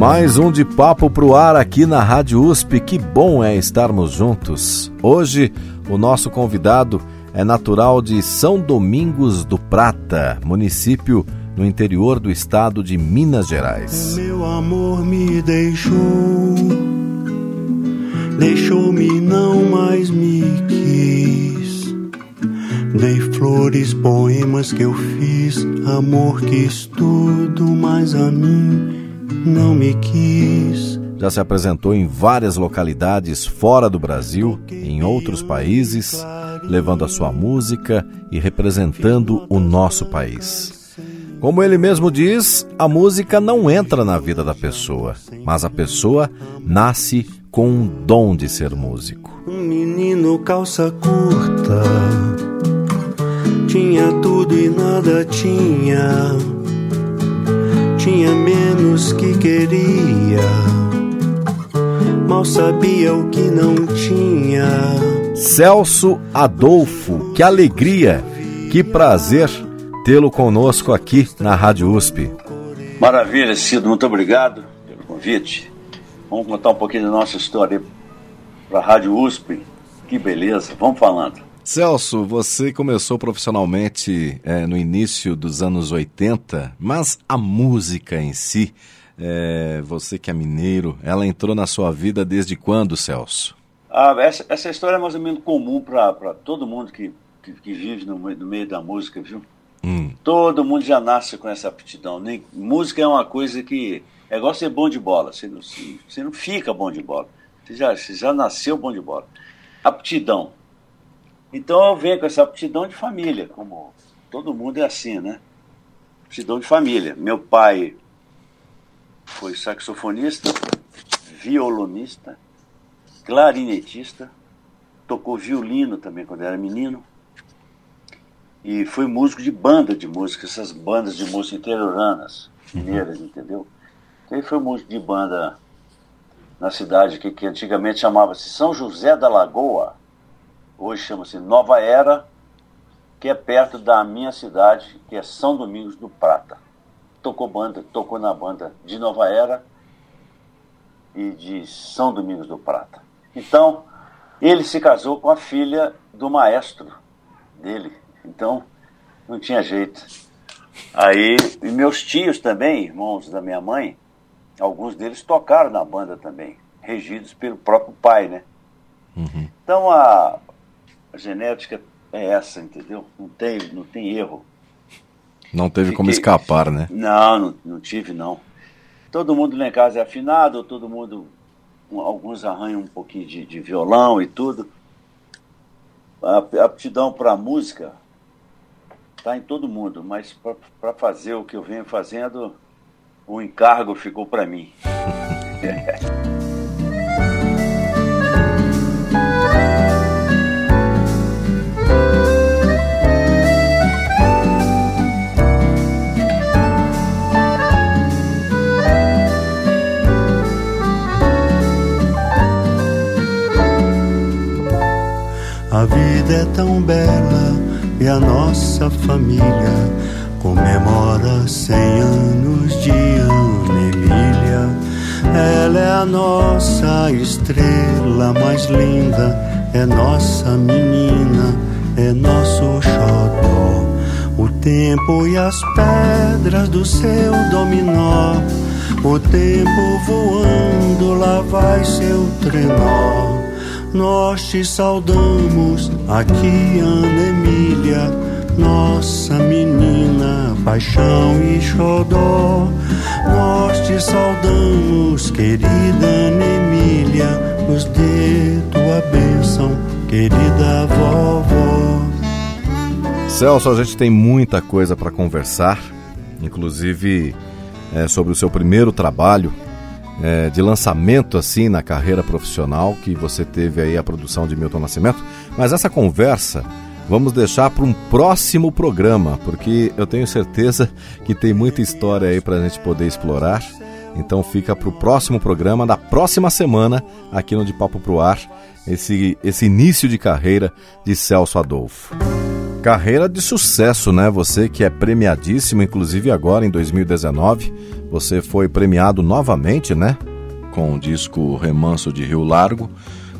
Mais 0.00 0.38
um 0.38 0.50
de 0.50 0.64
papo 0.64 1.10
pro 1.10 1.34
ar 1.34 1.54
aqui 1.56 1.84
na 1.84 2.02
Rádio 2.02 2.42
USP. 2.42 2.80
Que 2.80 2.98
bom 2.98 3.44
é 3.44 3.54
estarmos 3.54 4.12
juntos. 4.12 4.90
Hoje, 5.02 5.52
o 5.90 5.98
nosso 5.98 6.30
convidado 6.30 7.02
é 7.34 7.44
natural 7.44 8.00
de 8.00 8.22
São 8.22 8.58
Domingos 8.58 9.44
do 9.44 9.58
Prata, 9.58 10.40
município 10.42 11.26
no 11.54 11.66
interior 11.66 12.18
do 12.18 12.30
estado 12.30 12.82
de 12.82 12.96
Minas 12.96 13.48
Gerais. 13.48 14.16
Meu 14.16 14.42
amor 14.42 15.04
me 15.04 15.42
deixou, 15.42 16.54
deixou-me 18.38 19.20
não 19.20 19.64
mais 19.64 20.08
me 20.08 20.42
quis. 20.66 21.94
Dei 22.98 23.20
flores, 23.34 23.92
poemas 23.92 24.72
que 24.72 24.82
eu 24.82 24.94
fiz, 24.94 25.58
amor 25.86 26.40
quis 26.40 26.86
tudo, 26.86 27.66
mas 27.66 28.14
a 28.14 28.30
mim 28.30 28.99
não 29.44 29.74
me 29.74 29.94
quis. 29.94 31.00
Já 31.18 31.30
se 31.30 31.40
apresentou 31.40 31.94
em 31.94 32.06
várias 32.06 32.56
localidades 32.56 33.44
fora 33.44 33.90
do 33.90 33.98
Brasil, 33.98 34.58
em 34.70 35.02
outros 35.02 35.42
países, 35.42 36.24
levando 36.62 37.04
a 37.04 37.08
sua 37.08 37.30
música 37.30 38.06
e 38.32 38.38
representando 38.38 39.44
o 39.48 39.60
nosso 39.60 40.06
país. 40.06 40.96
Como 41.40 41.62
ele 41.62 41.78
mesmo 41.78 42.10
diz, 42.10 42.66
a 42.78 42.86
música 42.88 43.40
não 43.40 43.70
entra 43.70 44.04
na 44.04 44.18
vida 44.18 44.44
da 44.44 44.54
pessoa, 44.54 45.14
mas 45.44 45.64
a 45.64 45.70
pessoa 45.70 46.30
nasce 46.64 47.26
com 47.50 47.68
um 47.68 47.86
dom 47.86 48.36
de 48.36 48.48
ser 48.48 48.74
músico. 48.74 49.30
Um 49.46 49.62
menino 49.62 50.38
calça 50.38 50.90
curta, 50.90 51.82
tinha 53.66 54.12
tudo 54.20 54.56
e 54.56 54.68
nada 54.68 55.24
tinha 55.24 56.59
tinha 58.02 58.34
menos 58.34 59.12
que 59.12 59.36
queria, 59.36 60.40
mal 62.26 62.46
sabia 62.46 63.12
o 63.12 63.28
que 63.28 63.42
não 63.42 63.74
tinha. 63.86 64.66
Celso 65.36 66.18
Adolfo, 66.32 67.34
que 67.34 67.42
alegria, 67.42 68.24
que 68.72 68.82
prazer 68.82 69.50
tê-lo 70.02 70.30
conosco 70.30 70.94
aqui 70.94 71.28
na 71.38 71.54
Rádio 71.54 71.92
USP. 71.92 72.32
Maravilha, 72.98 73.54
Cido, 73.54 73.88
muito 73.88 74.06
obrigado 74.06 74.64
pelo 74.88 75.04
convite. 75.04 75.70
Vamos 76.30 76.46
contar 76.46 76.70
um 76.70 76.76
pouquinho 76.76 77.04
da 77.04 77.10
nossa 77.10 77.36
história 77.36 77.82
para 78.70 78.78
a 78.78 78.82
Rádio 78.82 79.14
USP. 79.14 79.60
Que 80.08 80.18
beleza, 80.18 80.72
vamos 80.78 80.98
falando. 80.98 81.49
Celso, 81.64 82.24
você 82.24 82.72
começou 82.72 83.18
profissionalmente 83.18 84.40
é, 84.42 84.66
no 84.66 84.76
início 84.76 85.36
dos 85.36 85.62
anos 85.62 85.92
80, 85.92 86.74
mas 86.78 87.18
a 87.28 87.36
música 87.36 88.20
em 88.20 88.32
si, 88.32 88.74
é, 89.18 89.80
você 89.84 90.18
que 90.18 90.30
é 90.30 90.34
mineiro, 90.34 90.98
ela 91.02 91.26
entrou 91.26 91.54
na 91.54 91.66
sua 91.66 91.92
vida 91.92 92.24
desde 92.24 92.56
quando, 92.56 92.96
Celso? 92.96 93.56
Ah, 93.90 94.16
essa, 94.18 94.44
essa 94.48 94.70
história 94.70 94.96
é 94.96 94.98
mais 94.98 95.14
ou 95.14 95.20
menos 95.20 95.42
comum 95.44 95.80
para 95.80 96.32
todo 96.32 96.66
mundo 96.66 96.92
que, 96.92 97.12
que, 97.42 97.52
que 97.52 97.72
vive 97.72 98.06
no, 98.06 98.18
no, 98.18 98.46
meio 98.46 98.66
da 98.66 98.80
música, 98.80 99.20
viu? 99.20 99.42
Hum. 99.84 100.12
Todo 100.24 100.64
mundo 100.64 100.84
já 100.84 100.98
nasce 100.98 101.36
com 101.36 101.48
essa 101.48 101.68
aptidão. 101.68 102.18
Nem, 102.18 102.42
música 102.52 103.02
é 103.02 103.06
uma 103.06 103.24
coisa 103.24 103.62
que 103.62 104.02
é 104.30 104.38
igual 104.38 104.54
ser 104.54 104.70
bom 104.70 104.88
de 104.88 104.98
bola. 104.98 105.32
Você 105.32 105.46
não, 105.46 105.60
você 105.60 106.22
não 106.22 106.32
fica 106.32 106.72
bom 106.72 106.90
de 106.90 107.02
bola. 107.02 107.28
Você 107.64 107.76
já, 107.76 107.96
você 107.96 108.14
já 108.14 108.32
nasceu 108.32 108.76
bom 108.76 108.92
de 108.92 109.00
bola. 109.00 109.26
Aptidão 109.82 110.52
então 111.52 111.84
eu 111.88 111.96
venho 111.96 112.20
com 112.20 112.26
essa 112.26 112.42
aptidão 112.42 112.86
de 112.86 112.94
família, 112.94 113.48
como 113.48 113.92
todo 114.30 114.54
mundo 114.54 114.78
é 114.78 114.84
assim, 114.84 115.18
né? 115.18 115.40
Aptidão 116.24 116.60
de 116.60 116.66
família. 116.66 117.14
Meu 117.16 117.38
pai 117.38 117.96
foi 119.24 119.56
saxofonista, 119.56 120.48
violonista, 121.32 122.38
clarinetista, 123.24 124.30
tocou 125.06 125.36
violino 125.36 125.98
também 125.98 126.24
quando 126.24 126.42
era 126.42 126.56
menino. 126.56 127.02
E 128.62 128.84
foi 128.84 129.06
músico 129.06 129.42
de 129.42 129.50
banda 129.50 129.96
de 129.96 130.06
música, 130.06 130.46
essas 130.46 130.70
bandas 130.70 131.16
de 131.16 131.24
música 131.30 131.56
interioranas, 131.56 132.50
mineiras, 132.72 133.18
uhum. 133.18 133.26
entendeu? 133.26 133.66
Então 134.26 134.38
ele 134.38 134.46
foi 134.46 134.58
músico 134.60 134.88
de 134.88 134.98
banda 134.98 135.58
na 136.60 136.70
cidade 136.70 137.18
que, 137.18 137.30
que 137.30 137.46
antigamente 137.46 137.98
chamava-se 137.98 138.50
São 138.50 138.72
José 138.72 139.16
da 139.16 139.28
Lagoa 139.28 139.96
hoje 140.80 141.02
chama-se 141.02 141.38
Nova 141.38 141.78
Era, 141.78 142.26
que 143.20 143.28
é 143.28 143.34
perto 143.34 143.78
da 143.78 144.02
minha 144.02 144.32
cidade, 144.32 144.98
que 145.08 145.14
é 145.14 145.22
São 145.22 145.54
Domingos 145.54 145.94
do 145.94 146.08
Prata. 146.08 146.56
Tocou 147.22 147.46
banda, 147.46 147.84
tocou 147.92 148.18
na 148.18 148.32
banda 148.32 148.72
de 148.82 148.98
Nova 148.98 149.28
Era 149.28 149.62
e 151.14 151.32
de 151.32 151.66
São 151.66 152.14
Domingos 152.14 152.48
do 152.48 152.56
Prata. 152.56 153.02
Então, 153.36 153.84
ele 154.40 154.64
se 154.64 154.80
casou 154.80 155.20
com 155.20 155.28
a 155.28 155.36
filha 155.36 155.94
do 156.14 156.30
maestro 156.30 156.90
dele. 157.60 157.92
Então, 158.24 158.64
não 159.28 159.38
tinha 159.38 159.62
jeito. 159.62 160.02
Aí, 160.94 161.36
e 161.62 161.70
meus 161.70 162.02
tios 162.02 162.38
também, 162.38 162.84
irmãos 162.84 163.28
da 163.28 163.42
minha 163.42 163.60
mãe, 163.60 163.98
alguns 164.58 164.94
deles 164.94 165.22
tocaram 165.22 165.68
na 165.68 165.84
banda 165.84 166.16
também, 166.16 166.56
regidos 166.80 167.34
pelo 167.34 167.58
próprio 167.58 167.94
pai, 168.00 168.28
né? 168.28 168.42
Uhum. 169.14 169.48
Então, 169.62 169.90
a, 169.90 170.38
a 171.12 171.18
genética 171.18 171.80
é 172.12 172.26
essa, 172.26 172.60
entendeu? 172.60 173.04
Não 173.18 173.28
tem, 173.28 173.58
não 173.72 173.84
tem 173.84 174.16
erro. 174.16 174.44
Não 175.52 175.68
teve 175.68 175.86
Fiquei... 175.86 175.96
como 175.96 176.10
escapar, 176.10 176.70
né? 176.70 176.86
Não, 176.90 177.38
não, 177.38 177.54
não 177.64 177.80
tive, 177.80 178.12
não. 178.12 178.40
Todo 179.10 179.34
mundo 179.34 179.56
lá 179.56 179.66
em 179.66 179.72
casa 179.72 179.98
é 179.98 180.02
afinado, 180.02 180.62
todo 180.62 180.88
mundo. 180.88 181.26
Alguns 181.90 182.44
arranham 182.44 182.80
um 182.80 182.86
pouquinho 182.86 183.26
de, 183.26 183.44
de 183.44 183.60
violão 183.60 184.22
e 184.22 184.26
tudo. 184.26 184.68
A 186.22 186.38
aptidão 186.64 187.12
para 187.12 187.36
música 187.36 187.92
está 189.16 189.36
em 189.36 189.40
todo 189.40 189.66
mundo, 189.66 190.04
mas 190.04 190.36
para 190.80 190.92
fazer 190.92 191.34
o 191.34 191.44
que 191.44 191.56
eu 191.56 191.62
venho 191.62 191.84
fazendo, 191.84 192.54
o 193.26 193.42
encargo 193.42 193.94
ficou 193.94 194.26
para 194.26 194.46
mim. 194.46 194.72
vida 216.30 216.42
é 216.42 216.44
tão 216.54 216.80
bela 216.80 217.56
e 218.00 218.06
a 218.06 218.20
nossa 218.20 218.88
família 218.88 219.90
comemora 220.38 221.46
cem 221.48 222.00
anos 222.00 222.80
de 222.82 222.90
Ana 222.90 223.80
Emília. 223.92 224.70
Ela 225.64 225.78
é 225.80 225.90
a 226.02 226.06
nossa 226.06 227.10
estrela 227.10 228.32
mais 228.32 228.66
linda, 228.66 229.36
é 229.74 229.84
nossa 229.84 230.50
menina, 230.50 231.54
é 231.96 232.12
nosso 232.12 232.80
xodó. 232.80 233.84
O 234.38 234.48
tempo 234.60 235.26
e 235.26 235.36
as 235.36 235.60
pedras 235.74 236.68
do 236.68 236.84
seu 236.84 237.32
dominó, 237.50 238.34
o 239.02 239.18
tempo 239.18 240.00
voando, 240.06 241.14
lá 241.14 241.40
vai 241.40 241.84
seu 241.84 242.28
trenó 242.40 243.39
nós 243.92 244.48
te 244.48 244.64
saudamos 244.64 245.90
aqui, 246.08 246.78
Ana 246.80 247.28
Emília, 247.28 248.10
nossa 248.56 249.34
menina, 249.34 250.56
paixão 250.64 251.40
e 251.42 251.60
xodó. 251.60 252.68
Nós 253.26 253.86
te 253.86 254.00
saudamos 254.00 255.30
querida 255.30 255.68
Ana 255.68 256.44
Emília, 256.44 257.26
nos 257.68 257.84
dê 257.86 258.60
tua 258.70 259.00
bênção, 259.10 259.76
querida 260.08 260.86
vovó. 260.86 262.00
Celso, 263.28 263.70
a 263.70 263.74
gente 263.76 263.96
tem 263.96 264.10
muita 264.10 264.60
coisa 264.60 264.96
para 264.96 265.10
conversar, 265.10 265.80
inclusive 266.42 267.34
é, 267.94 268.06
sobre 268.06 268.32
o 268.32 268.36
seu 268.36 268.50
primeiro 268.50 268.92
trabalho 268.92 269.52
é, 270.22 270.50
de 270.50 270.60
lançamento 270.60 271.38
assim 271.38 271.68
na 271.68 271.82
carreira 271.82 272.22
profissional 272.22 272.96
que 273.02 273.14
você 273.14 273.44
teve 273.44 273.80
aí 273.80 273.96
a 273.96 274.02
produção 274.02 274.46
de 274.46 274.56
Milton 274.56 274.80
Nascimento. 274.80 275.22
Mas 275.56 275.72
essa 275.72 275.88
conversa 275.88 276.64
vamos 277.08 277.32
deixar 277.32 277.70
para 277.70 277.84
um 277.84 277.92
próximo 277.92 278.70
programa, 278.70 279.38
porque 279.44 279.92
eu 279.96 280.06
tenho 280.06 280.26
certeza 280.26 280.88
que 281.24 281.34
tem 281.34 281.52
muita 281.52 281.82
história 281.82 282.28
aí 282.28 282.40
para 282.40 282.56
a 282.56 282.62
gente 282.62 282.78
poder 282.80 283.06
explorar. 283.06 283.62
Então 284.14 284.42
fica 284.42 284.74
para 284.74 284.88
o 284.88 284.92
próximo 284.92 285.40
programa, 285.40 285.86
da 285.86 285.96
próxima 285.96 286.50
semana, 286.50 287.02
aqui 287.32 287.54
no 287.54 287.64
De 287.64 287.72
Papo 287.72 287.98
Pro 288.00 288.20
Ar, 288.20 288.38
esse, 288.86 289.38
esse 289.42 289.66
início 289.66 290.08
de 290.08 290.18
carreira 290.18 290.72
de 291.04 291.14
Celso 291.14 291.58
Adolfo. 291.58 292.14
Carreira 292.80 293.28
de 293.28 293.42
sucesso, 293.42 294.10
né? 294.10 294.30
Você 294.30 294.66
que 294.66 294.82
é 294.82 294.88
premiadíssimo, 294.88 295.82
inclusive 295.82 296.30
agora 296.30 296.64
em 296.64 296.70
2019, 296.70 297.72
você 298.10 298.40
foi 298.40 298.70
premiado 298.70 299.22
novamente, 299.22 299.94
né? 299.94 300.16
Com 300.72 300.94
o 300.94 300.98
disco 300.98 301.56
Remanso 301.56 302.10
de 302.10 302.24
Rio 302.24 302.42
Largo 302.42 302.90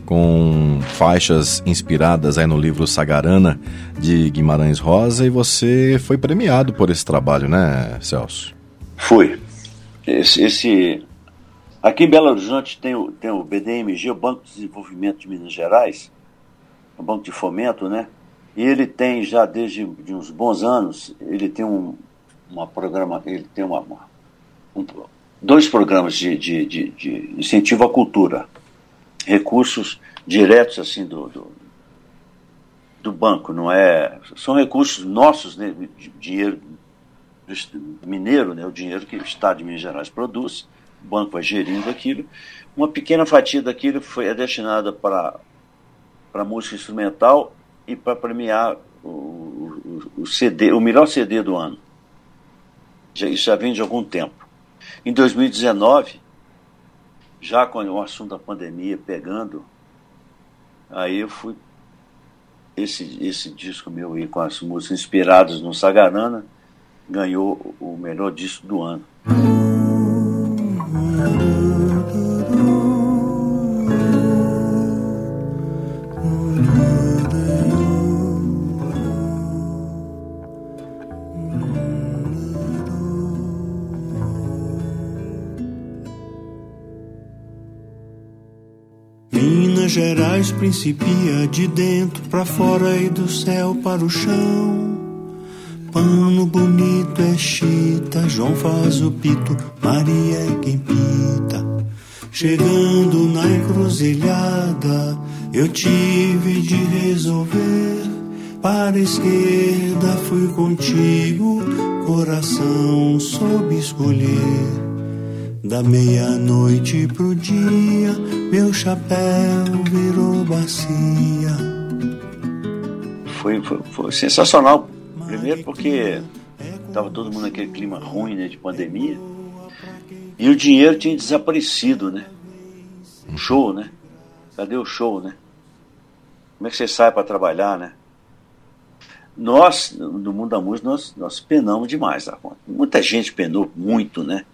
com 0.04 0.80
faixas 0.82 1.62
inspiradas 1.64 2.36
aí 2.36 2.44
no 2.44 2.58
livro 2.58 2.86
Sagarana 2.86 3.58
de 3.98 4.28
Guimarães 4.28 4.78
Rosa 4.78 5.24
e 5.24 5.30
você 5.30 5.98
foi 6.00 6.18
premiado 6.18 6.74
por 6.74 6.90
esse 6.90 7.04
trabalho, 7.04 7.48
né, 7.48 7.96
Celso? 8.00 8.52
Fui. 8.96 9.38
Esse, 10.06 10.42
esse... 10.42 11.06
aqui 11.80 12.04
em 12.04 12.10
Belo 12.10 12.28
Horizonte 12.28 12.78
tem 12.78 12.94
o, 12.94 13.12
tem 13.12 13.30
o 13.30 13.44
BDMG, 13.44 14.10
o 14.10 14.14
Banco 14.14 14.42
de 14.44 14.52
Desenvolvimento 14.52 15.20
de 15.20 15.28
Minas 15.28 15.52
Gerais, 15.52 16.10
o 16.98 17.02
Banco 17.02 17.22
de 17.22 17.30
Fomento, 17.30 17.88
né? 17.88 18.08
E 18.56 18.62
ele 18.62 18.86
tem 18.86 19.22
já 19.22 19.46
desde 19.46 19.84
de 19.84 20.14
uns 20.14 20.30
bons 20.30 20.62
anos, 20.62 21.14
ele 21.20 21.48
tem 21.48 21.64
um 21.64 21.96
uma 22.50 22.66
programa, 22.66 23.22
ele 23.24 23.46
tem 23.54 23.64
uma, 23.64 23.84
um, 24.74 24.84
dois 25.40 25.68
programas 25.68 26.14
de, 26.14 26.36
de, 26.36 26.66
de, 26.66 26.90
de 26.90 27.34
incentivo 27.38 27.84
à 27.84 27.88
cultura 27.88 28.48
recursos 29.24 30.00
diretos 30.26 30.78
assim 30.78 31.06
do, 31.06 31.28
do, 31.28 31.52
do, 33.02 33.12
banco, 33.12 33.52
não 33.52 33.70
é? 33.70 34.18
São 34.34 34.56
recursos 34.56 35.04
nossos, 35.04 35.56
né, 35.56 35.74
dinheiro 36.18 36.60
mineiro, 38.04 38.54
né, 38.54 38.64
o 38.64 38.72
dinheiro 38.72 39.06
que 39.06 39.16
o 39.16 39.22
Estado 39.22 39.58
de 39.58 39.64
Minas 39.64 39.80
Gerais 39.80 40.08
produz, 40.08 40.68
o 41.02 41.06
banco 41.06 41.32
vai 41.32 41.42
gerindo 41.42 41.88
aquilo. 41.88 42.24
Uma 42.76 42.88
pequena 42.88 43.26
fatia 43.26 43.62
daquilo 43.62 44.00
foi 44.00 44.26
é 44.26 44.34
destinada 44.34 44.92
para 44.92 45.38
para 46.32 46.44
música 46.44 46.76
instrumental 46.76 47.52
e 47.86 47.96
para 47.96 48.16
premiar 48.16 48.76
o, 49.02 49.08
o, 49.08 50.02
o, 50.18 50.26
CD, 50.26 50.72
o 50.72 50.80
melhor 50.80 51.06
CD 51.06 51.42
do 51.42 51.56
ano. 51.56 51.78
Já, 53.14 53.28
isso 53.28 53.44
já 53.44 53.56
vem 53.56 53.72
de 53.72 53.80
algum 53.80 54.04
tempo. 54.04 54.48
Em 55.04 55.12
2019, 55.12 56.20
já 57.40 57.66
com 57.66 57.82
o 57.82 58.02
assunto 58.02 58.30
da 58.30 58.38
pandemia 58.38 58.98
pegando, 58.98 59.64
aí 60.90 61.18
eu 61.18 61.28
fui. 61.28 61.54
Esse, 62.76 63.18
esse 63.20 63.50
disco 63.50 63.90
meu 63.90 64.14
aí, 64.14 64.26
com 64.26 64.40
as 64.40 64.60
músicas 64.62 65.00
inspiradas 65.00 65.60
no 65.60 65.74
Sagarana, 65.74 66.46
ganhou 67.08 67.74
o 67.80 67.96
melhor 67.96 68.32
disco 68.32 68.66
do 68.66 68.80
ano. 68.80 69.04
Gerais 90.00 90.50
principia 90.50 91.46
de 91.50 91.68
dentro 91.68 92.22
para 92.30 92.46
fora 92.46 92.96
e 92.96 93.10
do 93.10 93.28
céu 93.28 93.76
para 93.84 94.02
o 94.02 94.08
chão. 94.08 94.98
Pano 95.92 96.46
bonito 96.46 97.20
é 97.20 97.36
chita, 97.36 98.26
João 98.26 98.56
faz 98.56 99.02
o 99.02 99.10
pito, 99.10 99.54
Maria 99.82 100.38
é 100.38 100.58
quem 100.62 100.78
pita. 100.78 101.84
Chegando 102.32 103.28
na 103.28 103.46
encruzilhada, 103.46 105.18
eu 105.52 105.68
tive 105.68 106.62
de 106.62 106.76
resolver. 106.76 108.02
Para 108.62 108.96
a 108.96 109.00
esquerda 109.00 110.16
fui 110.30 110.48
contigo, 110.54 111.62
coração 112.06 113.20
soube 113.20 113.78
escolher. 113.78 114.89
Da 115.62 115.82
meia-noite 115.82 117.06
pro 117.08 117.34
dia, 117.34 118.12
meu 118.50 118.72
chapéu 118.72 119.64
virou 119.90 120.42
bacia. 120.44 121.54
Foi, 123.40 123.60
foi, 123.62 123.82
foi 123.82 124.12
sensacional. 124.12 124.88
Primeiro 125.26 125.62
porque 125.62 126.22
estava 126.88 127.10
todo 127.10 127.30
mundo 127.30 127.42
naquele 127.42 127.70
clima 127.70 127.98
ruim 127.98 128.36
né, 128.36 128.48
de 128.48 128.56
pandemia. 128.56 129.18
E 130.38 130.48
o 130.48 130.56
dinheiro 130.56 130.98
tinha 130.98 131.14
desaparecido, 131.14 132.10
né? 132.10 132.26
Um 133.28 133.36
show, 133.36 133.74
né? 133.74 133.90
Cadê 134.56 134.78
o 134.78 134.84
show, 134.86 135.20
né? 135.20 135.34
Como 136.56 136.68
é 136.68 136.70
que 136.70 136.76
você 136.76 136.88
sai 136.88 137.12
para 137.12 137.22
trabalhar, 137.22 137.78
né? 137.78 137.92
Nós, 139.36 139.92
no 139.92 140.32
mundo 140.32 140.50
da 140.50 140.60
música, 140.60 140.88
nós, 140.88 141.14
nós 141.16 141.38
penamos 141.38 141.86
demais 141.86 142.24
da 142.24 142.32
conta. 142.32 142.56
Muita 142.66 143.02
gente 143.02 143.32
penou 143.32 143.70
muito, 143.76 144.24
né? 144.24 144.46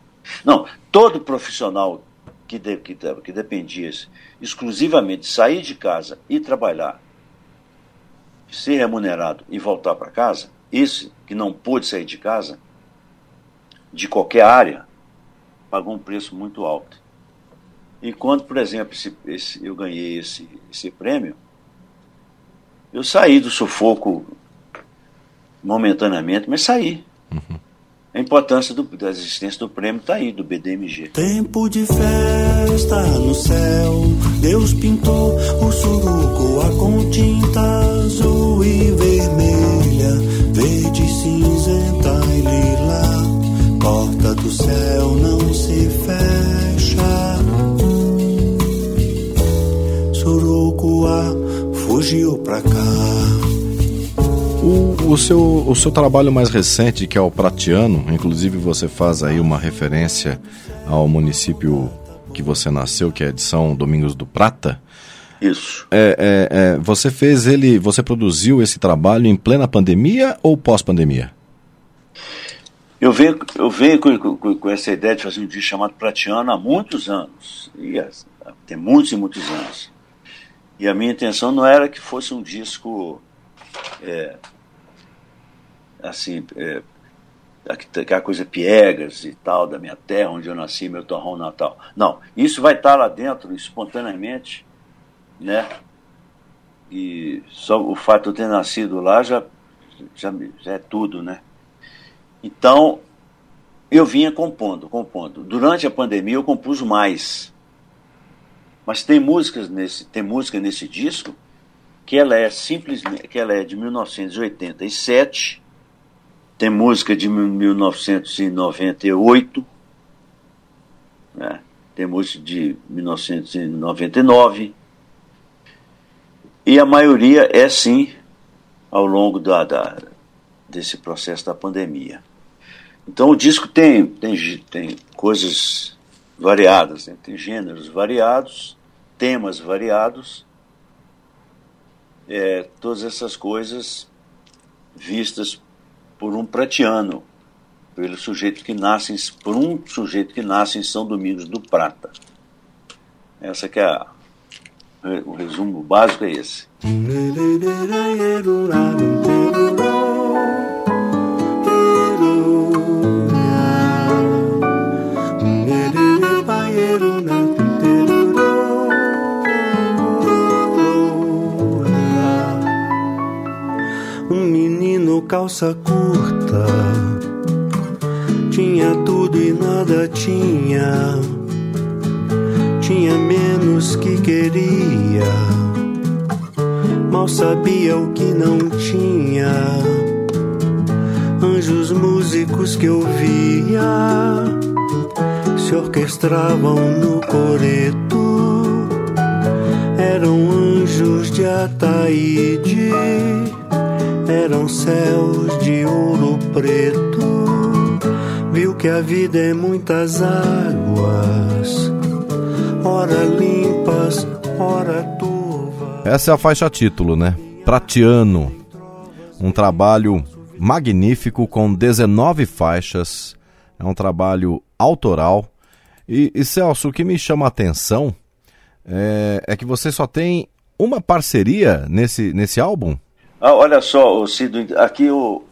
Não, 0.44 0.66
todo 0.90 1.20
profissional 1.20 2.02
que, 2.46 2.58
de, 2.58 2.76
que, 2.76 2.96
que 2.96 3.32
dependia 3.32 3.90
exclusivamente 4.40 5.22
de 5.22 5.28
sair 5.28 5.62
de 5.62 5.74
casa 5.74 6.18
e 6.28 6.38
trabalhar, 6.40 7.00
ser 8.50 8.76
remunerado 8.76 9.44
e 9.48 9.58
voltar 9.58 9.94
para 9.94 10.10
casa, 10.10 10.50
esse 10.70 11.12
que 11.26 11.34
não 11.34 11.52
pôde 11.52 11.86
sair 11.86 12.04
de 12.04 12.18
casa, 12.18 12.58
de 13.92 14.08
qualquer 14.08 14.42
área, 14.42 14.86
pagou 15.70 15.94
um 15.94 15.98
preço 15.98 16.34
muito 16.34 16.64
alto. 16.64 17.00
E 18.00 18.12
quando, 18.12 18.44
por 18.44 18.56
exemplo, 18.56 18.92
esse, 18.92 19.16
esse, 19.26 19.64
eu 19.64 19.74
ganhei 19.74 20.18
esse, 20.18 20.48
esse 20.70 20.90
prêmio, 20.90 21.36
eu 22.92 23.02
saí 23.02 23.40
do 23.40 23.50
sufoco 23.50 24.24
momentaneamente, 25.62 26.48
mas 26.48 26.62
saí. 26.62 27.04
Uhum. 27.32 27.65
A 28.16 28.18
importância 28.18 28.74
do, 28.74 28.82
da 28.82 29.10
existência 29.10 29.58
do 29.58 29.68
prêmio 29.68 30.00
está 30.00 30.14
aí, 30.14 30.32
do 30.32 30.42
BDMG. 30.42 31.08
Tempo 31.08 31.68
de 31.68 31.84
festa 31.84 33.02
no 33.02 33.34
céu, 33.34 34.04
Deus 34.40 34.72
pintou 34.72 35.36
o 35.36 35.70
surucuá 35.70 36.70
com 36.78 37.10
tinta 37.10 37.60
azul 37.60 38.64
e 38.64 38.90
vermelha, 38.92 40.14
verde, 40.50 41.06
cinzenta 41.06 42.22
e 42.32 42.40
lila. 42.40 43.78
Porta 43.82 44.34
do 44.34 44.50
céu 44.50 45.10
não 45.16 45.52
se 45.52 45.90
fecha. 46.06 47.36
Surucuá 50.14 51.34
fugiu 51.86 52.38
pra 52.38 52.62
cá. 52.62 53.25
O, 55.16 55.18
seu, 55.18 55.40
o 55.66 55.74
seu 55.74 55.90
trabalho 55.90 56.30
mais 56.30 56.50
recente, 56.50 57.06
que 57.06 57.16
é 57.16 57.20
o 57.22 57.30
Pratiano, 57.30 58.04
inclusive 58.12 58.58
você 58.58 58.86
faz 58.86 59.22
aí 59.22 59.40
uma 59.40 59.56
referência 59.56 60.38
ao 60.86 61.08
município 61.08 61.90
que 62.34 62.42
você 62.42 62.70
nasceu, 62.70 63.10
que 63.10 63.24
é 63.24 63.32
de 63.32 63.40
São 63.40 63.74
Domingos 63.74 64.14
do 64.14 64.26
Prata. 64.26 64.78
Isso. 65.40 65.88
É, 65.90 66.16
é, 66.18 66.74
é, 66.74 66.78
você 66.78 67.10
fez 67.10 67.46
ele, 67.46 67.78
você 67.78 68.02
produziu 68.02 68.60
esse 68.60 68.78
trabalho 68.78 69.26
em 69.26 69.34
plena 69.34 69.66
pandemia 69.66 70.36
ou 70.42 70.54
pós-pandemia? 70.54 71.32
Eu 73.00 73.10
venho, 73.10 73.38
eu 73.54 73.70
venho 73.70 73.98
com, 73.98 74.36
com, 74.36 74.54
com, 74.54 74.68
essa 74.68 74.92
ideia 74.92 75.16
de 75.16 75.22
fazer 75.22 75.40
um 75.40 75.46
disco 75.46 75.62
chamado 75.62 75.94
Pratiano 75.94 76.52
há 76.52 76.58
muitos 76.58 77.08
anos. 77.08 77.70
E, 77.78 77.98
tem 78.66 78.76
muitos 78.76 79.12
e 79.12 79.16
muitos 79.16 79.48
anos. 79.48 79.90
E 80.78 80.86
a 80.86 80.92
minha 80.92 81.12
intenção 81.12 81.50
não 81.52 81.64
era 81.64 81.88
que 81.88 81.98
fosse 81.98 82.34
um 82.34 82.42
disco 82.42 83.22
é, 84.02 84.36
assim, 86.08 86.44
é, 86.56 86.82
aquela 87.68 88.20
coisa 88.20 88.44
piegas 88.44 89.24
e 89.24 89.34
tal, 89.34 89.66
da 89.66 89.78
minha 89.78 89.96
terra, 89.96 90.30
onde 90.30 90.48
eu 90.48 90.54
nasci, 90.54 90.88
meu 90.88 91.04
torrão 91.04 91.36
natal. 91.36 91.78
Não, 91.96 92.20
isso 92.36 92.62
vai 92.62 92.74
estar 92.74 92.96
lá 92.96 93.08
dentro 93.08 93.54
espontaneamente, 93.54 94.64
né? 95.40 95.68
E 96.90 97.42
só 97.48 97.82
o 97.82 97.96
fato 97.96 98.24
de 98.24 98.28
eu 98.28 98.34
ter 98.34 98.48
nascido 98.48 99.00
lá 99.00 99.22
já, 99.22 99.42
já, 100.14 100.32
já 100.60 100.72
é 100.74 100.78
tudo, 100.78 101.22
né? 101.22 101.40
Então, 102.42 103.00
eu 103.90 104.06
vinha 104.06 104.30
compondo, 104.30 104.88
compondo. 104.88 105.42
Durante 105.42 105.86
a 105.86 105.90
pandemia 105.90 106.34
eu 106.34 106.44
compus 106.44 106.80
mais. 106.82 107.52
Mas 108.84 109.02
tem 109.02 109.18
músicas 109.18 109.68
nesse, 109.68 110.04
tem 110.06 110.22
música 110.22 110.60
nesse 110.60 110.86
disco 110.86 111.34
que 112.04 112.16
ela 112.16 112.36
é 112.36 112.48
simplesmente, 112.48 113.26
que 113.26 113.36
ela 113.36 113.52
é 113.52 113.64
de 113.64 113.76
1987, 113.76 115.60
tem 116.58 116.68
música 116.70 117.14
de 117.14 117.28
1998, 117.28 119.64
né? 121.34 121.60
tem 121.94 122.06
música 122.06 122.42
de 122.42 122.74
1999, 122.88 124.74
e 126.64 126.80
a 126.80 126.86
maioria 126.86 127.50
é 127.52 127.68
sim 127.68 128.14
ao 128.90 129.04
longo 129.06 129.38
da, 129.38 129.62
da 129.64 129.98
desse 130.68 130.96
processo 130.96 131.46
da 131.46 131.54
pandemia. 131.54 132.20
Então 133.06 133.30
o 133.30 133.36
disco 133.36 133.68
tem, 133.68 134.04
tem, 134.04 134.58
tem 134.70 134.96
coisas 135.14 135.96
variadas, 136.38 137.06
né? 137.06 137.16
tem 137.22 137.38
gêneros 137.38 137.86
variados, 137.86 138.76
temas 139.16 139.60
variados, 139.60 140.44
é, 142.28 142.68
todas 142.80 143.04
essas 143.04 143.36
coisas 143.36 144.08
vistas 144.96 145.62
por 146.18 146.34
um 146.34 146.44
pratiano, 146.44 147.22
pelo 147.94 148.16
sujeito 148.16 148.64
que 148.64 148.74
nasce, 148.74 149.32
por 149.42 149.56
um 149.56 149.80
sujeito 149.86 150.34
que 150.34 150.42
nasce 150.42 150.78
em 150.78 150.82
São 150.82 151.06
Domingos 151.06 151.48
do 151.48 151.60
Prata. 151.60 152.10
Essa 153.40 153.68
que 153.68 153.80
é 153.80 153.84
a, 153.84 154.06
o 155.24 155.34
resumo 155.34 155.82
básico 155.82 156.24
é 156.24 156.32
esse. 156.32 156.66
Calça 175.46 175.76
curta. 175.84 176.66
Tinha 178.50 178.92
tudo 179.04 179.40
e 179.40 179.52
nada 179.52 180.08
tinha. 180.08 181.20
Tinha 182.80 183.14
menos 183.16 183.94
que 183.94 184.20
queria. 184.22 185.22
Mal 187.12 187.28
sabia 187.28 187.96
o 187.96 188.12
que 188.12 188.24
não 188.24 188.58
tinha. 188.70 189.52
Anjos 191.40 191.92
músicos 191.92 192.74
que 192.74 192.86
eu 192.86 193.02
via 193.02 194.42
se 195.56 195.76
orquestravam 195.76 196.74
no 196.74 197.20
coreto. 197.20 198.88
Eram 199.96 200.50
anjos 200.50 201.30
de 201.30 201.46
Ataíde 201.46 202.90
eram 204.28 204.68
céus 204.68 205.58
de 205.62 205.84
ouro 205.84 206.38
preto. 206.52 207.46
Viu 208.52 208.74
que 208.74 208.88
a 208.88 209.00
vida 209.00 209.38
é 209.38 209.52
muitas 209.52 210.22
águas, 210.22 211.92
ora 212.84 213.24
limpas, 213.24 214.26
ora 214.58 215.02
turvas. 215.18 216.06
Essa 216.06 216.30
é 216.30 216.34
a 216.34 216.38
faixa 216.38 216.70
título, 216.70 217.16
né? 217.16 217.36
Pratiano. 217.64 218.54
Um 219.38 219.52
trabalho 219.52 220.24
magnífico 220.58 221.46
com 221.46 221.74
19 221.74 222.46
faixas. 222.46 223.36
É 223.78 223.84
um 223.84 223.92
trabalho 223.92 224.62
autoral. 224.78 225.46
E, 226.08 226.32
e 226.34 226.44
Celso, 226.44 226.88
o 226.88 226.92
que 226.92 227.04
me 227.04 227.18
chama 227.18 227.44
a 227.44 227.48
atenção 227.48 228.14
é, 228.86 229.42
é 229.46 229.56
que 229.56 229.64
você 229.64 229.90
só 229.90 230.06
tem 230.06 230.48
uma 230.78 231.00
parceria 231.00 231.84
nesse, 231.88 232.32
nesse 232.32 232.60
álbum? 232.60 232.96
Ah, 233.48 233.54
olha 233.54 233.80
só, 233.80 234.26
Cido, 234.26 234.76
aqui 234.76 235.08
o, 235.08 235.44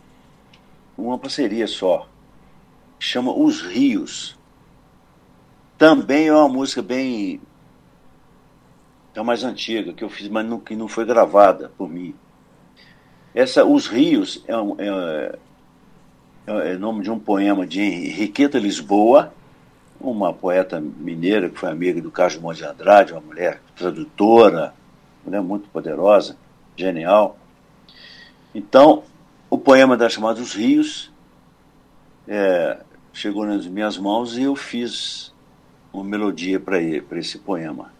uma 0.98 1.16
parceria 1.16 1.68
só. 1.68 2.08
Chama 2.98 3.32
Os 3.32 3.62
Rios. 3.62 4.36
Também 5.78 6.26
é 6.26 6.32
uma 6.32 6.48
música 6.48 6.82
bem. 6.82 7.40
É 9.14 9.22
mais 9.22 9.44
antiga, 9.44 9.92
que 9.92 10.02
eu 10.02 10.08
fiz, 10.08 10.26
mas 10.26 10.44
não, 10.44 10.58
que 10.58 10.74
não 10.74 10.88
foi 10.88 11.04
gravada 11.04 11.70
por 11.78 11.88
mim. 11.88 12.16
Essa 13.32 13.64
Os 13.64 13.86
Rios 13.86 14.44
é, 14.48 14.54
é, 14.54 15.38
é, 16.48 16.72
é 16.72 16.76
nome 16.76 17.00
de 17.00 17.12
um 17.12 17.18
poema 17.20 17.64
de 17.64 17.80
Henriqueta 17.80 18.58
Lisboa, 18.58 19.32
uma 20.00 20.32
poeta 20.32 20.80
mineira 20.80 21.48
que 21.48 21.60
foi 21.60 21.70
amiga 21.70 22.02
do 22.02 22.10
Carlos 22.10 22.40
Monte 22.40 22.56
de 22.56 22.64
Andrade, 22.64 23.12
uma 23.12 23.20
mulher 23.20 23.62
tradutora, 23.76 24.74
mulher 25.24 25.42
muito 25.42 25.68
poderosa, 25.68 26.36
genial. 26.76 27.38
Então, 28.54 29.02
o 29.50 29.58
poema 29.58 29.96
da 29.96 30.08
chamada 30.08 30.40
Os 30.40 30.54
Rios 30.54 31.10
é, 32.28 32.78
chegou 33.12 33.44
nas 33.44 33.66
minhas 33.66 33.98
mãos 33.98 34.38
e 34.38 34.42
eu 34.42 34.54
fiz 34.54 35.32
uma 35.92 36.04
melodia 36.04 36.60
para 36.60 36.80
esse 36.80 37.38
poema. 37.38 37.92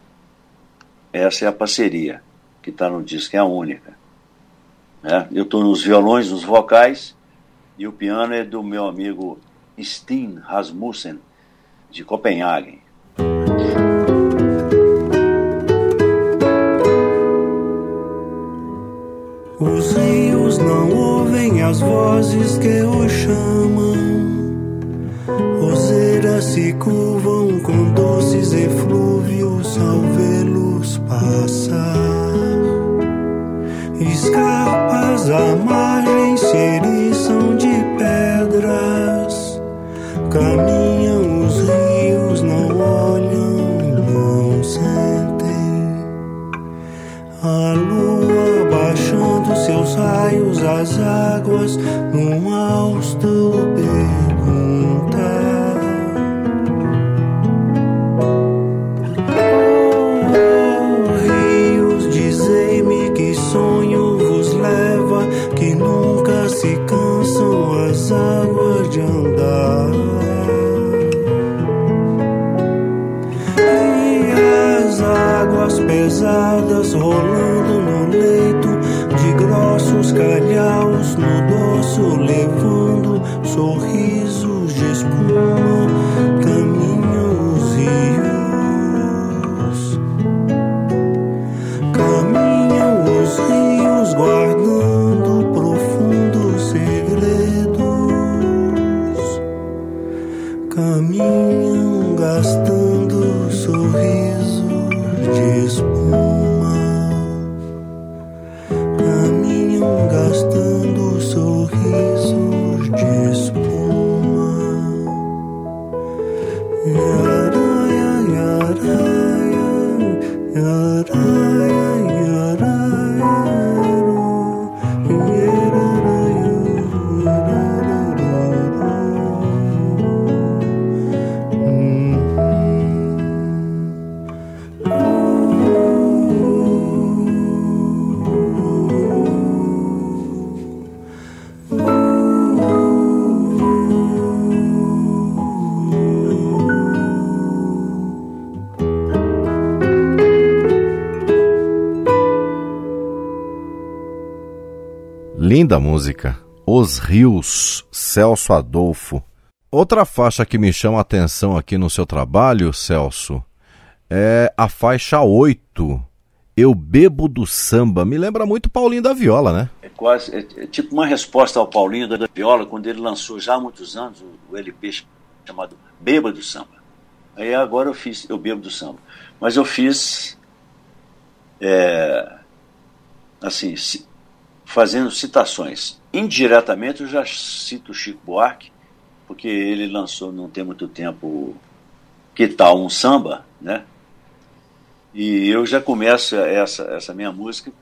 Essa 1.13 1.45
é 1.45 1.49
a 1.49 1.53
parceria 1.53 2.23
que 2.63 2.71
está 2.71 2.89
no 2.89 3.03
disco, 3.03 3.37
é 3.37 3.39
a 3.39 3.45
única. 3.45 3.97
É, 5.03 5.27
eu 5.33 5.43
estou 5.45 5.63
nos 5.63 5.83
violões, 5.83 6.31
nos 6.31 6.45
vocais, 6.45 7.15
e 7.79 7.87
o 7.87 7.93
piano 7.93 8.33
é 8.33 8.45
do 8.45 8.63
meu 8.63 8.87
amigo 8.87 9.39
Steen 9.79 10.37
Rasmussen, 10.37 11.19
de 11.91 12.05
Copenhague. 12.05 12.83
As 21.75 21.81
vozes 21.81 22.59
que 22.59 22.83
o 22.83 23.09
chamam. 23.09 23.95
Roseiras 25.61 26.45
se 26.45 26.73
curvam 26.75 27.59
com 27.61 27.93
doces 27.95 28.53
eflúvios 28.53 29.79
ao 29.79 30.01
vê-los 30.01 30.99
passar. 31.09 32.35
Escarpas 33.99 35.31
à 35.31 35.57
margem 35.57 36.37
se 36.37 36.57
eriçam 36.57 37.57
de 37.57 37.73
pedras. 37.99 39.61
Caminham 40.31 40.74
Linda 155.55 155.79
música. 155.79 156.37
Os 156.67 156.99
Rios, 156.99 157.87
Celso 157.93 158.53
Adolfo. 158.53 159.23
Outra 159.71 160.05
faixa 160.05 160.45
que 160.45 160.59
me 160.59 160.73
chama 160.73 160.99
a 160.99 161.03
atenção 161.03 161.57
aqui 161.57 161.79
no 161.79 161.89
seu 161.89 162.05
trabalho, 162.05 162.73
Celso, 162.73 163.41
é 164.11 164.53
a 164.57 164.69
faixa 164.69 165.23
8. 165.23 166.05
Eu 166.57 166.75
bebo 166.75 167.29
do 167.29 167.47
samba. 167.47 168.05
Me 168.05 168.19
lembra 168.19 168.45
muito 168.45 168.69
Paulinho 168.69 169.01
da 169.01 169.13
Viola, 169.13 169.53
né? 169.53 169.71
É 169.81 169.89
quase 169.89 170.35
é, 170.35 170.65
é 170.65 170.67
tipo 170.67 170.93
uma 170.93 171.07
resposta 171.07 171.61
ao 171.61 171.69
Paulinho 171.69 172.09
da 172.09 172.29
Viola 172.35 172.67
quando 172.67 172.89
ele 172.89 172.99
lançou 172.99 173.39
já 173.39 173.55
há 173.55 173.61
muitos 173.61 173.97
anos 173.97 174.23
o, 174.23 174.55
o 174.55 174.57
LP 174.57 175.05
chamado 175.45 175.79
Beba 176.01 176.33
do 176.33 176.43
Samba. 176.43 176.83
Aí 177.37 177.55
agora 177.55 177.89
eu 177.89 177.95
fiz 177.95 178.29
Eu 178.29 178.39
Bebo 178.39 178.61
do 178.61 178.73
Samba. 178.73 178.99
Mas 179.41 179.55
eu 179.55 179.65
fiz 179.65 180.37
é, 181.61 182.39
assim, 183.41 183.77
fazendo 184.65 185.11
citações. 185.11 186.01
Indiretamente 186.13 187.03
eu 187.03 187.09
já 187.09 187.25
cito 187.25 187.93
Chico 187.95 188.21
Buarque, 188.25 188.73
porque 189.27 189.49
ele 189.49 189.87
lançou 189.87 190.33
não 190.33 190.49
tem 190.49 190.65
muito 190.65 190.87
tempo 190.87 191.57
Que 192.35 192.47
Tal 192.49 192.81
um 192.81 192.89
Samba, 192.89 193.45
né? 193.61 193.85
E 195.15 195.49
eu 195.49 195.65
já 195.65 195.81
começo 195.81 196.35
essa, 196.35 196.83
essa 196.85 197.15
minha 197.15 197.31
música 197.31 197.73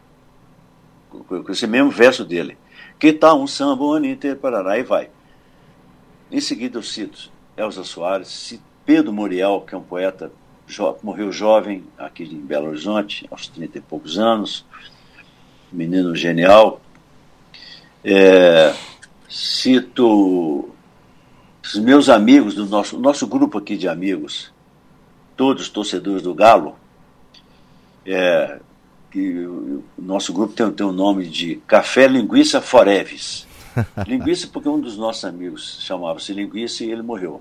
com 1.09 1.51
esse 1.51 1.67
mesmo 1.67 1.91
verso 1.91 2.25
dele. 2.25 2.59
Que 2.99 3.13
tal 3.13 3.41
um 3.41 3.47
samba 3.47 3.83
o 3.83 3.93
ano 3.93 4.07
inteiro, 4.07 4.39
parará, 4.39 4.79
e 4.79 4.83
vai. 4.83 5.11
Em 6.31 6.41
seguida 6.41 6.79
eu 6.79 6.83
cito 6.83 7.31
Elza 7.57 7.85
Soares, 7.85 8.29
cito 8.29 8.63
Pedro 8.85 9.13
Muriel, 9.13 9.63
que 9.67 9.75
é 9.75 9.79
um 9.79 9.83
poeta, 9.83 10.33
jo 10.67 10.97
morreu 11.03 11.33
jovem 11.33 11.85
aqui 11.99 12.25
em 12.25 12.41
Belo 12.41 12.69
Horizonte, 12.69 13.27
aos 13.31 13.47
30 13.49 13.79
e 13.79 13.81
poucos 13.81 14.19
anos, 14.19 14.65
menino 15.73 16.15
genial. 16.15 16.81
É, 18.05 18.75
cito 19.29 20.69
os 21.63 21.79
meus 21.79 22.09
amigos 22.09 22.55
do 22.55 22.67
nosso, 22.67 22.99
nosso 22.99 23.27
grupo 23.27 23.59
aqui 23.59 23.77
de 23.77 23.89
amigos, 23.89 24.53
todos 25.37 25.69
torcedores 25.69 26.23
do 26.23 26.35
Galo, 26.35 26.77
é, 28.05 28.61
que 29.11 29.47
o 29.47 29.85
nosso 29.97 30.33
grupo 30.33 30.53
tem, 30.55 30.71
tem 30.73 30.87
o 30.87 30.93
nome 30.93 31.29
de 31.29 31.57
Café 31.67 32.07
Linguiça 32.07 32.61
Foreves. 32.61 33.47
linguiça 34.07 34.47
porque 34.53 34.69
um 34.69 34.81
dos 34.81 34.99
nossos 34.99 35.25
amigos 35.25 35.79
chamava-se 35.81 36.33
Linguiça 36.33 36.85
e 36.85 36.91
ele 36.91 37.03
morreu. 37.03 37.41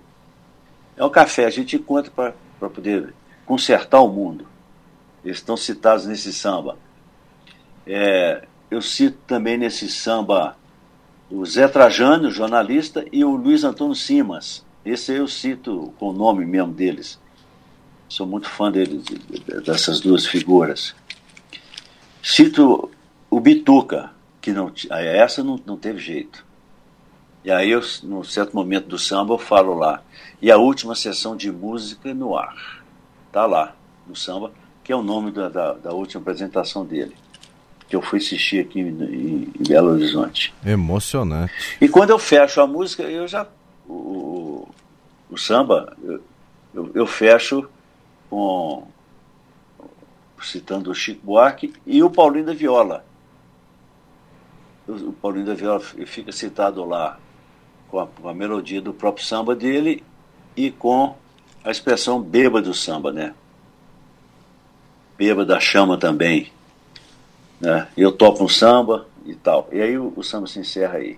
É 0.95 1.03
o 1.03 1.09
café, 1.09 1.45
a 1.45 1.49
gente 1.49 1.75
encontra 1.75 2.11
para 2.11 2.69
poder 2.69 3.13
consertar 3.45 3.99
o 4.01 4.07
mundo. 4.07 4.45
Eles 5.23 5.37
estão 5.37 5.57
citados 5.57 6.05
nesse 6.05 6.31
samba. 6.33 6.77
É, 7.85 8.47
eu 8.69 8.81
cito 8.81 9.17
também 9.27 9.57
nesse 9.57 9.89
samba 9.89 10.55
o 11.29 11.45
Zé 11.45 11.67
Trajano, 11.67 12.29
jornalista, 12.29 13.05
e 13.11 13.23
o 13.23 13.35
Luiz 13.35 13.63
Antônio 13.63 13.95
Simas. 13.95 14.65
Esse 14.83 15.13
eu 15.13 15.27
cito 15.27 15.93
com 15.97 16.09
o 16.09 16.13
nome 16.13 16.45
mesmo 16.45 16.73
deles. 16.73 17.19
Sou 18.09 18.27
muito 18.27 18.49
fã 18.49 18.69
deles, 18.69 19.05
dessas 19.65 20.01
duas 20.01 20.25
figuras. 20.25 20.93
Cito 22.21 22.91
o 23.29 23.39
Bituca, 23.39 24.11
que 24.41 24.51
não, 24.51 24.71
essa 24.89 25.41
não, 25.43 25.59
não 25.65 25.77
teve 25.77 25.99
jeito. 25.99 26.45
E 27.43 27.51
aí, 27.51 27.71
eu, 27.71 27.81
num 28.03 28.23
certo 28.23 28.53
momento 28.53 28.87
do 28.87 28.99
samba, 28.99 29.33
eu 29.33 29.37
falo 29.37 29.73
lá. 29.73 30.03
E 30.41 30.51
a 30.51 30.57
última 30.57 30.93
sessão 30.93 31.35
de 31.35 31.51
música 31.51 32.13
no 32.13 32.37
ar. 32.37 32.83
Tá 33.31 33.45
lá, 33.45 33.75
no 34.05 34.15
samba, 34.15 34.51
que 34.83 34.91
é 34.91 34.95
o 34.95 35.01
nome 35.01 35.31
da, 35.31 35.47
da, 35.47 35.73
da 35.73 35.93
última 35.93 36.21
apresentação 36.21 36.85
dele 36.85 37.15
que 37.91 37.95
eu 37.97 38.01
fui 38.01 38.19
assistir 38.19 38.61
aqui 38.61 38.79
em, 38.79 38.87
em, 38.87 39.51
Belo 39.67 39.89
Horizonte. 39.89 40.53
Emocionante. 40.65 41.51
E 41.81 41.89
quando 41.89 42.11
eu 42.11 42.17
fecho 42.17 42.61
a 42.61 42.65
música, 42.65 43.03
eu 43.03 43.27
já. 43.27 43.45
O, 43.85 44.65
o 45.29 45.37
samba, 45.37 45.93
eu, 46.01 46.23
eu, 46.73 46.91
eu, 46.95 47.05
fecho 47.05 47.69
com. 48.29 48.87
citando 50.41 50.89
o 50.89 50.95
Chico 50.95 51.19
Buarque 51.25 51.73
e 51.85 52.01
o 52.01 52.09
Paulinho 52.09 52.45
da 52.45 52.53
Viola. 52.53 53.03
O, 54.87 54.93
o 54.93 55.11
Paulinho 55.11 55.45
da 55.45 55.53
Viola 55.53 55.81
fica 55.81 56.31
citado 56.31 56.85
lá 56.85 57.19
com 57.89 57.99
a, 57.99 58.07
com 58.07 58.29
a 58.29 58.33
melodia 58.33 58.81
do 58.81 58.93
próprio 58.93 59.25
samba 59.25 59.53
dele 59.53 60.01
e 60.55 60.71
com 60.71 61.13
a 61.61 61.69
expressão 61.69 62.21
beba 62.21 62.61
do 62.61 62.73
samba, 62.73 63.11
né? 63.11 63.33
Beba 65.17 65.45
da 65.45 65.59
chama 65.59 65.97
também 65.97 66.53
né? 67.61 67.87
Eu 67.95 68.11
toco 68.11 68.43
um 68.43 68.49
samba 68.49 69.05
e 69.25 69.35
tal. 69.35 69.69
E 69.71 69.81
aí 69.81 69.97
o, 69.97 70.11
o 70.15 70.23
samba 70.23 70.47
se 70.47 70.59
encerra 70.59 70.97
aí. 70.97 71.17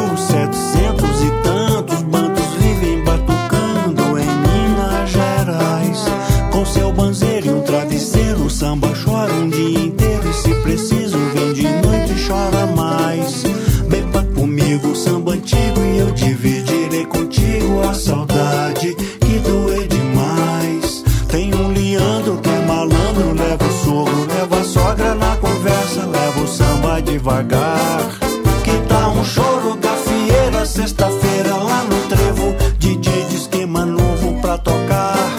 devagar. 27.21 28.17
Que 28.63 28.77
tá 28.87 29.09
um 29.09 29.23
choro, 29.23 29.77
gafieira, 29.77 30.65
sexta-feira 30.65 31.55
lá 31.55 31.83
no 31.83 32.07
trevo. 32.07 32.55
DJ 32.79 33.25
de 33.25 33.35
esquema 33.35 33.85
novo 33.85 34.41
pra 34.41 34.57
tocar. 34.57 35.29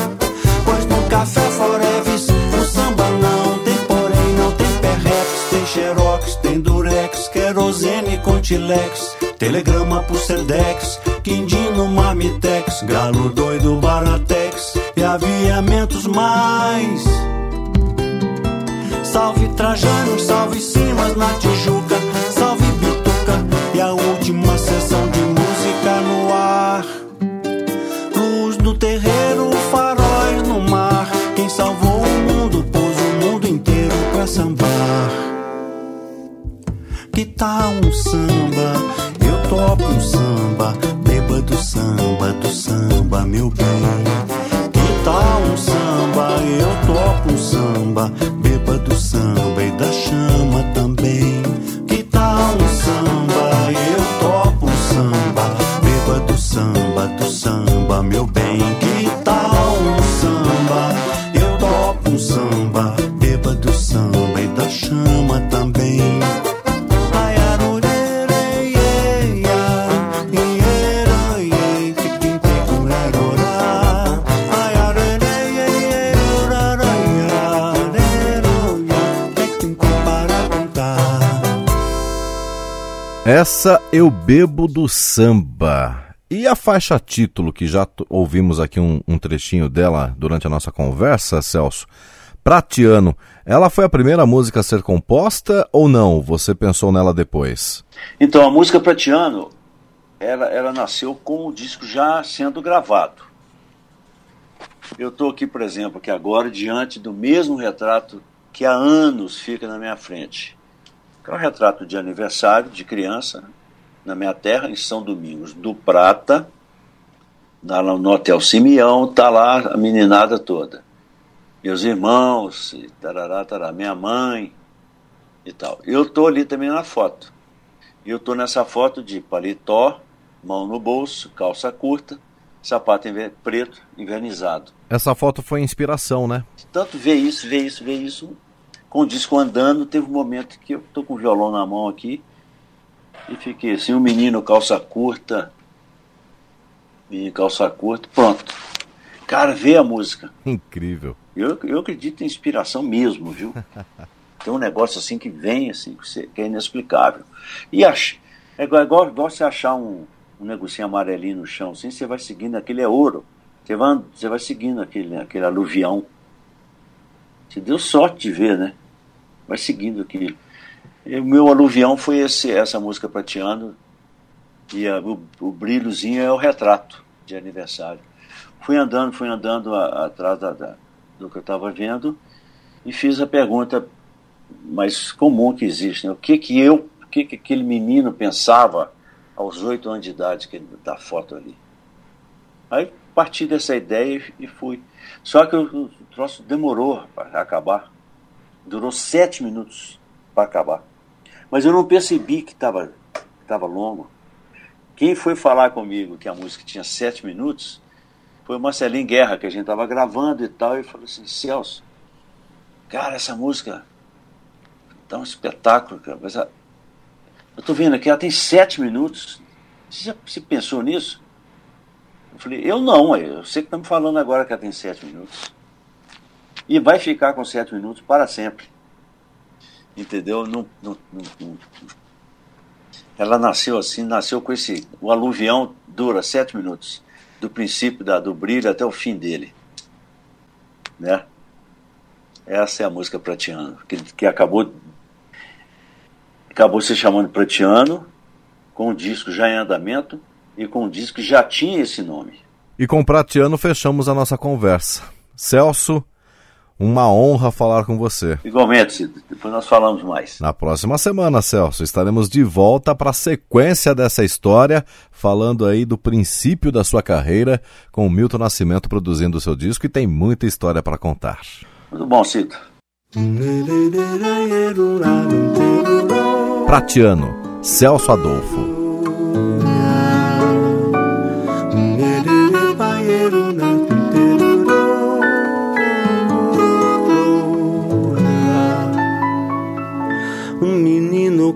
Pois 0.64 0.86
no 0.86 1.02
café 1.08 1.40
Foreves, 1.40 2.28
o 2.28 2.64
samba 2.64 3.08
não 3.10 3.58
tem 3.64 3.76
porém, 3.88 4.32
não 4.38 4.52
tem 4.52 4.72
perrex, 4.80 5.28
tem 5.50 5.66
xerox, 5.66 6.36
tem 6.36 6.60
durex, 6.60 7.28
querosene, 7.28 8.18
contilex. 8.18 9.16
Telegrama 9.38 10.04
pro 10.04 10.16
Sedex, 10.16 11.00
Quindino, 11.24 11.88
Marmitex, 11.88 12.82
Galo 12.84 13.28
doido, 13.30 13.74
Baratex 13.80 14.74
e 14.96 15.02
aviamentos 15.02 16.06
mais. 16.06 17.02
Salve 19.12 19.46
Trajano, 19.48 20.18
salve 20.18 20.58
Simas 20.58 21.14
na 21.18 21.28
Tijuca, 21.34 21.96
salve 22.30 22.64
Bituca 22.80 23.44
e 23.74 23.80
a 23.82 23.92
última 23.92 24.56
sessão 24.56 25.06
de 25.10 25.20
música 25.20 26.00
no 26.00 26.32
ar. 26.32 26.86
Luz 28.16 28.56
no 28.56 28.72
terreiro, 28.72 29.50
faróis 29.70 30.48
no 30.48 30.62
mar. 30.62 31.10
Quem 31.36 31.46
salvou 31.46 32.00
o 32.00 32.32
mundo 32.32 32.64
pôs 32.72 32.96
o 32.98 33.26
mundo 33.26 33.46
inteiro 33.46 33.94
pra 34.14 34.26
sambar. 34.26 35.10
Que 37.12 37.26
tal 37.26 37.70
um 37.84 37.92
samba? 37.92 38.72
Eu 39.20 39.50
toco 39.50 39.92
um 39.92 40.00
samba, 40.00 40.74
beba 41.04 41.42
do 41.42 41.56
samba, 41.58 42.32
do 42.40 42.48
samba, 42.48 43.26
meu 43.26 43.50
bem. 43.50 43.66
Que 44.72 45.04
tal 45.04 45.42
um 45.52 45.56
samba? 45.58 46.30
Eu 46.40 46.86
toco 46.86 47.30
um 47.30 47.36
samba 47.36 48.08
do 48.40 48.51
também. 50.82 51.42
Que 51.86 52.02
tal 52.04 52.56
um 52.56 52.68
samba? 52.68 53.72
Eu 53.72 54.20
topo 54.20 54.66
um 54.66 54.76
samba. 54.90 55.56
Beba 55.84 56.20
do 56.20 56.36
samba, 56.36 57.06
do 57.18 57.30
samba, 57.30 58.02
meu 58.02 58.26
bem. 58.26 58.58
Que 58.80 59.10
tal 59.24 59.76
um 59.76 60.02
samba? 60.20 60.94
Eu 61.34 61.58
topo 61.58 62.10
um 62.10 62.18
samba. 62.18 62.96
Beba 63.20 63.54
do 63.54 63.72
samba 63.72 64.40
e 64.40 64.48
da 64.48 64.68
chama 64.68 65.40
também. 65.50 65.81
Essa 83.42 83.82
eu 83.92 84.08
bebo 84.08 84.68
do 84.68 84.88
samba. 84.88 86.14
E 86.30 86.46
a 86.46 86.54
faixa 86.54 86.96
título, 86.96 87.52
que 87.52 87.66
já 87.66 87.84
ouvimos 88.08 88.60
aqui 88.60 88.78
um, 88.78 89.00
um, 89.08 89.18
trechinho 89.18 89.68
dela 89.68 90.14
durante 90.16 90.46
a 90.46 90.50
nossa 90.50 90.70
conversa, 90.70 91.42
Celso, 91.42 91.88
Pratiano, 92.44 93.16
ela 93.44 93.68
foi 93.68 93.84
a 93.84 93.88
primeira 93.88 94.24
música 94.24 94.60
a 94.60 94.62
ser 94.62 94.80
composta 94.80 95.68
ou 95.72 95.88
não? 95.88 96.22
Você 96.22 96.54
pensou 96.54 96.92
nela 96.92 97.12
depois? 97.12 97.84
Então, 98.20 98.46
a 98.46 98.50
música 98.50 98.78
Pratiano, 98.78 99.50
ela, 100.20 100.46
ela 100.46 100.72
nasceu 100.72 101.12
com 101.12 101.48
o 101.48 101.52
disco 101.52 101.84
já 101.84 102.22
sendo 102.22 102.62
gravado. 102.62 103.24
Eu 104.96 105.08
estou 105.08 105.30
aqui, 105.30 105.48
por 105.48 105.62
exemplo, 105.62 105.98
aqui 105.98 106.12
agora, 106.12 106.48
diante 106.48 107.00
do 107.00 107.12
mesmo 107.12 107.56
retrato 107.56 108.22
que 108.52 108.64
há 108.64 108.72
anos 108.72 109.40
fica 109.40 109.66
na 109.66 109.80
minha 109.80 109.96
frente 109.96 110.56
que 111.22 111.30
é 111.30 111.34
um 111.34 111.36
retrato 111.36 111.86
de 111.86 111.96
aniversário 111.96 112.70
de 112.70 112.84
criança 112.84 113.44
na 114.04 114.14
minha 114.14 114.34
terra, 114.34 114.68
em 114.68 114.76
São 114.76 115.02
Domingos 115.02 115.54
do 115.54 115.74
Prata, 115.74 116.48
no 117.62 118.10
Hotel 118.10 118.40
Simeão, 118.40 119.06
tá 119.06 119.30
lá 119.30 119.72
a 119.72 119.76
meninada 119.76 120.38
toda. 120.38 120.82
Meus 121.62 121.84
irmãos, 121.84 122.74
tarará, 123.00 123.44
tarará, 123.44 123.72
minha 123.72 123.94
mãe 123.94 124.52
e 125.46 125.52
tal. 125.52 125.78
Eu 125.84 126.08
tô 126.08 126.26
ali 126.26 126.44
também 126.44 126.68
na 126.68 126.82
foto. 126.82 127.32
E 128.04 128.10
eu 128.10 128.18
tô 128.18 128.34
nessa 128.34 128.64
foto 128.64 129.00
de 129.00 129.20
paletó, 129.20 130.00
mão 130.42 130.66
no 130.66 130.80
bolso, 130.80 131.30
calça 131.30 131.70
curta, 131.70 132.18
sapato 132.60 133.08
preto, 133.44 133.80
invernizado. 133.96 134.72
Essa 134.90 135.14
foto 135.14 135.40
foi 135.40 135.60
inspiração, 135.60 136.26
né? 136.26 136.44
Tanto 136.72 136.98
ver 136.98 137.14
isso, 137.14 137.48
ver 137.48 137.64
isso, 137.64 137.84
ver 137.84 137.94
isso, 137.94 138.36
com 138.92 139.00
o 139.00 139.06
disco 139.06 139.38
andando, 139.38 139.86
teve 139.86 140.04
um 140.04 140.10
momento 140.10 140.60
que 140.60 140.74
eu 140.74 140.84
tô 140.92 141.02
com 141.02 141.14
o 141.14 141.16
violão 141.16 141.50
na 141.50 141.64
mão 141.64 141.88
aqui 141.88 142.22
e 143.26 143.34
fiquei 143.36 143.72
assim, 143.72 143.94
um 143.94 144.00
menino 144.00 144.42
calça 144.42 144.78
curta, 144.78 145.50
menino 147.08 147.32
calça 147.32 147.70
curta, 147.70 148.06
pronto. 148.14 148.44
Cara, 149.26 149.54
vê 149.54 149.78
a 149.78 149.82
música. 149.82 150.30
Incrível. 150.44 151.16
Eu, 151.34 151.58
eu 151.64 151.78
acredito 151.78 152.20
em 152.20 152.26
inspiração 152.26 152.82
mesmo, 152.82 153.30
viu? 153.30 153.54
Tem 154.44 154.52
um 154.52 154.58
negócio 154.58 154.98
assim 154.98 155.16
que 155.16 155.30
vem, 155.30 155.70
assim, 155.70 155.96
que 156.34 156.42
é 156.42 156.44
inexplicável. 156.44 157.24
E 157.72 157.86
acha, 157.86 158.16
é 158.58 158.64
igual, 158.64 158.82
igual, 158.82 159.08
igual 159.08 159.30
você 159.30 159.42
achar 159.42 159.74
um, 159.74 160.04
um 160.38 160.44
negocinho 160.44 160.86
amarelinho 160.86 161.38
no 161.38 161.46
chão, 161.46 161.70
assim, 161.70 161.90
você 161.90 162.04
vai 162.04 162.18
seguindo, 162.18 162.56
aquele 162.56 162.82
é 162.82 162.88
ouro. 162.88 163.24
Você 163.64 163.74
vai, 163.74 163.98
você 164.14 164.28
vai 164.28 164.38
seguindo 164.38 164.82
aquele, 164.82 165.16
aquele 165.16 165.46
aluvião. 165.46 166.04
Você 167.48 167.58
deu 167.58 167.78
sorte 167.78 168.28
de 168.28 168.32
ver, 168.32 168.58
né? 168.58 168.74
Vai 169.46 169.58
seguindo 169.58 170.02
aquilo. 170.02 170.36
E 171.04 171.18
o 171.18 171.24
meu 171.24 171.48
aluvião 171.48 171.96
foi 171.96 172.18
esse, 172.18 172.50
essa 172.50 172.78
música 172.78 173.08
prateando, 173.08 173.76
e 174.72 174.86
a, 174.86 175.00
o, 175.00 175.20
o, 175.40 175.50
brilhozinho 175.50 176.22
é 176.22 176.30
o 176.30 176.36
retrato 176.36 177.04
de 177.26 177.36
aniversário. 177.36 178.00
Fui 178.60 178.76
andando, 178.76 179.12
fui 179.12 179.28
andando 179.28 179.74
a, 179.74 180.06
atrás 180.06 180.38
da, 180.38 180.52
da, 180.52 180.76
do 181.18 181.28
que 181.28 181.36
eu 181.36 181.40
estava 181.40 181.70
vendo 181.70 182.16
e 182.86 182.92
fiz 182.92 183.20
a 183.20 183.26
pergunta 183.26 183.86
mais 184.64 185.12
comum 185.12 185.54
que 185.54 185.64
existe, 185.64 186.06
né? 186.06 186.12
o 186.12 186.16
que 186.16 186.38
que 186.38 186.58
eu, 186.58 186.88
o 187.02 187.06
que 187.06 187.24
que 187.24 187.36
aquele 187.36 187.62
menino 187.62 188.12
pensava 188.12 188.92
aos 189.36 189.62
oito 189.62 189.90
anos 189.90 190.04
de 190.04 190.10
idade 190.10 190.48
que 190.48 190.56
ele, 190.56 190.68
da 190.84 190.96
foto 190.96 191.34
ali. 191.34 191.56
Aí 192.70 192.90
parti 193.14 193.46
dessa 193.46 193.76
ideia 193.76 194.22
e 194.38 194.46
fui. 194.46 194.82
Só 195.22 195.44
que 195.46 195.54
o, 195.54 195.84
o 195.84 195.90
troço 196.10 196.42
demorou 196.42 197.04
para 197.14 197.40
acabar. 197.40 197.91
Durou 198.64 198.92
sete 198.92 199.42
minutos 199.42 199.98
para 200.34 200.44
acabar. 200.44 200.82
Mas 201.50 201.64
eu 201.64 201.72
não 201.72 201.84
percebi 201.84 202.42
que 202.42 202.52
estava 202.52 202.92
tava 203.46 203.66
longo. 203.66 204.10
Quem 204.96 205.14
foi 205.14 205.36
falar 205.36 205.70
comigo 205.70 206.16
que 206.16 206.28
a 206.28 206.34
música 206.34 206.64
tinha 206.64 206.84
sete 206.84 207.26
minutos 207.26 207.82
foi 208.44 208.56
o 208.56 208.60
Marcelinho 208.60 209.06
Guerra, 209.06 209.36
que 209.36 209.46
a 209.46 209.50
gente 209.50 209.62
estava 209.62 209.86
gravando 209.86 210.44
e 210.44 210.48
tal, 210.48 210.78
e 210.78 210.82
falou 210.82 211.04
assim, 211.04 211.26
Celso, 211.26 211.82
cara, 212.88 213.14
essa 213.14 213.36
música 213.36 213.84
tá 215.08 215.18
um 215.18 215.22
espetáculo, 215.22 216.00
cara. 216.00 216.18
Mas 216.20 216.36
a, 216.36 216.48
eu 217.56 217.62
tô 217.62 217.74
vendo 217.74 217.94
aqui, 217.94 218.08
ela 218.08 218.18
tem 218.18 218.30
sete 218.30 218.80
minutos. 218.80 219.42
Você 219.90 220.04
já 220.04 220.16
se 220.26 220.40
pensou 220.40 220.82
nisso? 220.82 221.22
Eu 222.32 222.38
falei, 222.38 222.60
eu 222.64 222.80
não, 222.80 223.16
eu 223.16 223.44
sei 223.44 223.62
que 223.62 223.66
estamos 223.66 223.86
falando 223.86 224.18
agora 224.18 224.44
que 224.44 224.52
ela 224.52 224.60
tem 224.60 224.72
sete 224.72 225.04
minutos 225.04 225.52
e 226.68 226.78
vai 226.78 226.98
ficar 226.98 227.32
com 227.32 227.44
sete 227.44 227.74
minutos 227.74 228.02
para 228.02 228.26
sempre. 228.26 228.66
Entendeu? 229.96 230.46
Não, 230.46 230.66
não, 230.82 230.96
não, 231.12 231.58
ela 233.18 233.38
nasceu 233.38 233.78
assim, 233.78 234.02
nasceu 234.02 234.40
com 234.40 234.52
esse. 234.52 234.88
O 235.00 235.10
aluvião 235.10 235.74
dura 235.86 236.22
sete 236.22 236.56
minutos, 236.56 237.02
do 237.40 237.50
princípio 237.50 238.04
da, 238.04 238.18
do 238.18 238.34
brilho 238.34 238.70
até 238.70 238.84
o 238.84 238.90
fim 238.90 239.16
dele. 239.16 239.54
Né? 240.98 241.24
Essa 242.46 242.82
é 242.82 242.86
a 242.86 242.90
música 242.90 243.18
Pratiano, 243.18 243.78
que, 243.86 243.96
que 243.96 244.26
acabou, 244.26 244.72
acabou 246.50 246.80
se 246.80 246.96
chamando 246.96 247.28
Pratiano, 247.28 248.06
com 248.74 248.88
o 248.88 248.94
disco 248.94 249.30
já 249.30 249.48
em 249.48 249.56
andamento 249.56 250.20
e 250.56 250.66
com 250.66 250.86
o 250.86 250.90
disco 250.90 251.20
já 251.20 251.42
tinha 251.42 251.80
esse 251.80 252.02
nome. 252.02 252.40
E 252.78 252.86
com 252.86 253.04
Pratiano 253.04 253.58
fechamos 253.58 254.08
a 254.08 254.14
nossa 254.14 254.38
conversa. 254.38 255.02
Celso, 255.36 256.04
uma 256.82 257.08
honra 257.08 257.52
falar 257.52 257.84
com 257.84 257.96
você. 257.96 258.38
Igualmente, 258.44 258.92
Cid. 258.92 259.12
Depois 259.30 259.54
nós 259.54 259.68
falamos 259.68 260.02
mais. 260.02 260.40
Na 260.40 260.52
próxima 260.52 260.98
semana, 260.98 261.40
Celso, 261.40 261.84
estaremos 261.84 262.28
de 262.28 262.42
volta 262.42 262.92
para 262.94 263.10
a 263.10 263.12
sequência 263.14 263.94
dessa 263.94 264.24
história, 264.24 264.84
falando 265.10 265.64
aí 265.64 265.84
do 265.84 265.96
princípio 265.96 266.72
da 266.72 266.82
sua 266.82 267.02
carreira, 267.02 267.62
com 267.92 268.04
o 268.06 268.10
Milton 268.10 268.38
Nascimento 268.38 268.88
produzindo 268.88 269.38
o 269.38 269.40
seu 269.40 269.54
disco 269.54 269.86
e 269.86 269.88
tem 269.88 270.08
muita 270.08 270.44
história 270.44 270.82
para 270.82 270.98
contar. 270.98 271.40
Muito 271.90 272.06
bom, 272.06 272.24
Cid. 272.24 272.50
Pratiano, 276.66 277.62
Celso 277.62 278.10
Adolfo. 278.10 279.71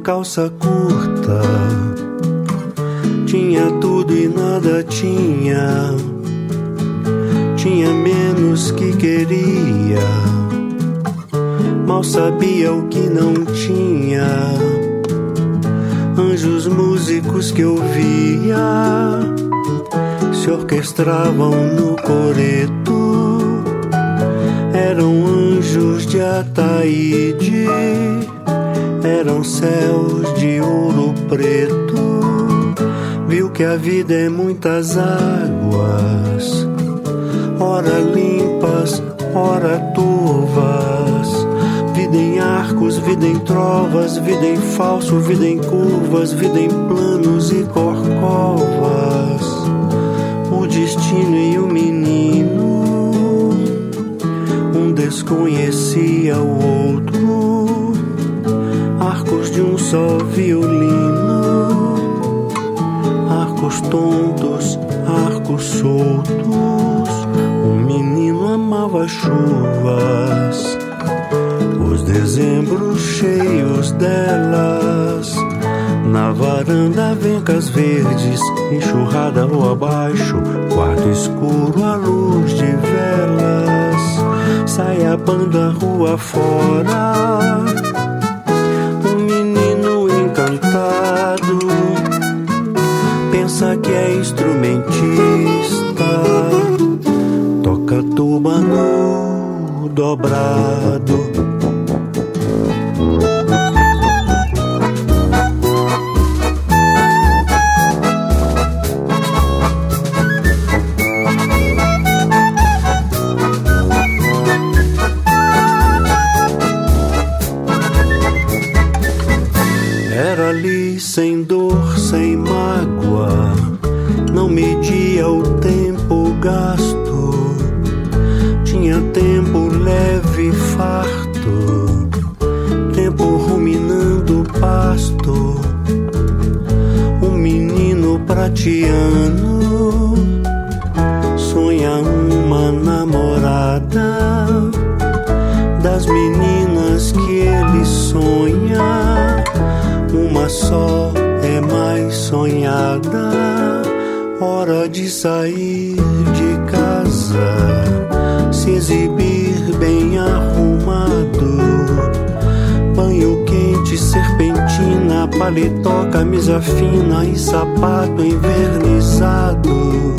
Calça 0.07 0.49
curta. 0.61 1.41
Tinha 3.27 3.73
tudo 3.81 4.17
e 4.17 4.29
nada 4.29 4.85
tinha. 4.85 5.97
Tinha 7.57 7.91
menos 7.93 8.71
que 8.71 8.97
queria. 8.97 9.99
Mal 11.89 12.05
sabia 12.05 12.73
o 12.73 12.87
que 12.87 13.01
não 13.01 13.35
tinha. 13.47 14.29
Anjos 16.17 16.69
músicos 16.69 17.51
que 17.51 17.63
eu 17.63 17.75
via 17.75 19.25
se 20.33 20.49
orquestravam 20.53 21.51
no 21.51 21.97
coreto. 21.97 23.41
Eram 24.73 25.27
anjos 25.27 26.07
de 26.07 26.21
Ataíde 26.21 27.67
eram 29.07 29.45
céus 29.45 30.35
de 30.39 30.61
ouro 30.61 31.15
preto. 31.29 32.17
Viu 33.29 33.51
que 33.51 33.63
a 33.63 33.77
vida 33.77 34.13
é 34.15 34.29
muitas 34.29 34.97
águas, 34.97 36.67
ora 37.61 38.01
limpas, 38.01 39.03
ora 39.35 39.79
turvas. 39.95 41.47
Vida 41.95 42.17
em 42.17 42.39
arcos, 42.39 42.99
vida 42.99 43.27
em 43.27 43.39
trovas, 43.41 44.19
vida 44.19 44.47
em 44.47 44.57
falso, 44.57 45.19
vida 45.21 45.47
em 45.47 45.59
curvas, 45.59 46.33
vida 46.33 46.61
em 46.61 46.69
planos 46.69 47.51
e 47.53 47.65
corcovas. 47.65 49.43
O 50.53 50.67
destino 50.67 51.37
e 51.37 51.59
o 51.59 51.67
menino, 51.67 52.85
um 54.75 54.93
desconhecia 54.93 56.37
o 56.37 56.93
outro 56.93 57.56
de 59.51 59.63
um 59.63 59.79
só 59.79 60.19
violino, 60.19 61.69
arcos 63.31 63.81
tontos, 63.83 64.79
arcos 65.27 65.65
soltos. 65.65 66.37
O 67.65 67.75
menino 67.75 68.55
amava 68.55 69.09
chuvas, 69.09 70.77
cheios 73.17 73.93
delas. 73.93 75.35
Na 76.07 76.33
varanda, 76.33 77.15
vencas 77.15 77.69
verdes, 77.69 78.41
enxurrada 78.71 79.47
ou 79.47 79.73
abaixo, 79.73 80.37
quarto 80.73 81.09
escuro 81.09 81.85
à 81.85 81.97
luz 81.97 82.53
de 82.53 82.67
velas. 82.67 84.71
Sai 84.71 85.05
a 85.07 85.17
banda 85.17 85.71
rua 85.71 86.17
fora, 86.17 87.65
humano 98.57 99.89
dobrado. 99.89 101.36
Tuba 128.67 128.99
no 133.79 134.21
dobrado. 134.21 135.57
sonha 141.37 141.99
uma 141.99 142.73
namorada 142.73 144.17
das 145.83 146.07
meninas 146.07 147.13
que 147.13 147.41
ele 147.41 147.85
sonha. 147.85 149.45
Uma 150.13 150.49
só 150.49 151.13
é 151.43 151.61
mais 151.61 152.15
sonhada. 152.15 153.33
Hora 154.41 154.89
de 154.89 155.09
sair 155.09 155.97
de 155.97 156.71
casa, 156.71 157.86
se 158.67 158.73
exibir 158.73 159.77
bem 159.79 160.19
arrumado. 160.19 161.57
Banho 162.97 163.45
quente, 163.45 163.97
serpentina, 163.97 165.29
paletó, 165.39 166.07
camisa 166.11 166.61
fina 166.61 167.25
e 167.25 167.39
sapato 167.39 168.25
envernizado. 168.25 170.17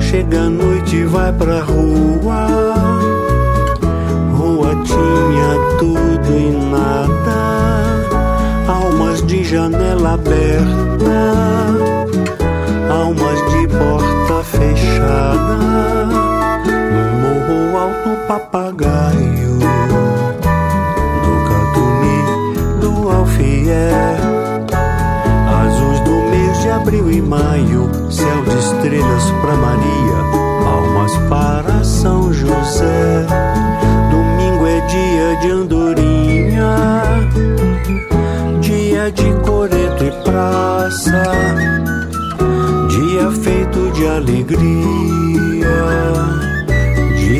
Chega 0.00 0.40
a 0.40 0.50
noite 0.50 1.04
vai 1.04 1.32
pra 1.32 1.60
rua. 1.60 2.48
Rua 4.36 4.74
tinha 4.84 5.78
tudo 5.78 6.36
e 6.36 6.50
nada. 6.70 8.02
Almas 8.66 9.24
de 9.24 9.44
janela 9.44 10.14
aberta. 10.14 12.01
Alto 18.02 18.26
papagaio. 18.26 19.58
Do 21.22 21.34
Catuni, 21.48 22.80
do 22.80 23.10
Alfier. 23.10 24.18
Azuis 25.62 26.00
do 26.00 26.10
mês 26.30 26.60
de 26.60 26.68
abril 26.70 27.10
e 27.10 27.22
maio. 27.22 27.90
Céu 28.10 28.42
de 28.44 28.58
estrelas 28.58 29.30
pra 29.40 29.54
Maria 29.54 30.42
almas 30.66 31.16
para 31.28 31.84
São 31.84 32.32
José. 32.32 33.26
Domingo 34.10 34.66
é 34.66 34.80
dia 34.86 35.36
de 35.40 35.50
andorinha, 35.50 36.76
dia 38.60 39.10
de 39.10 39.32
coreto 39.44 40.04
e 40.04 40.10
praça, 40.22 41.22
dia 42.88 43.30
feito 43.30 43.90
de 43.92 44.06
alegria, 44.06 45.68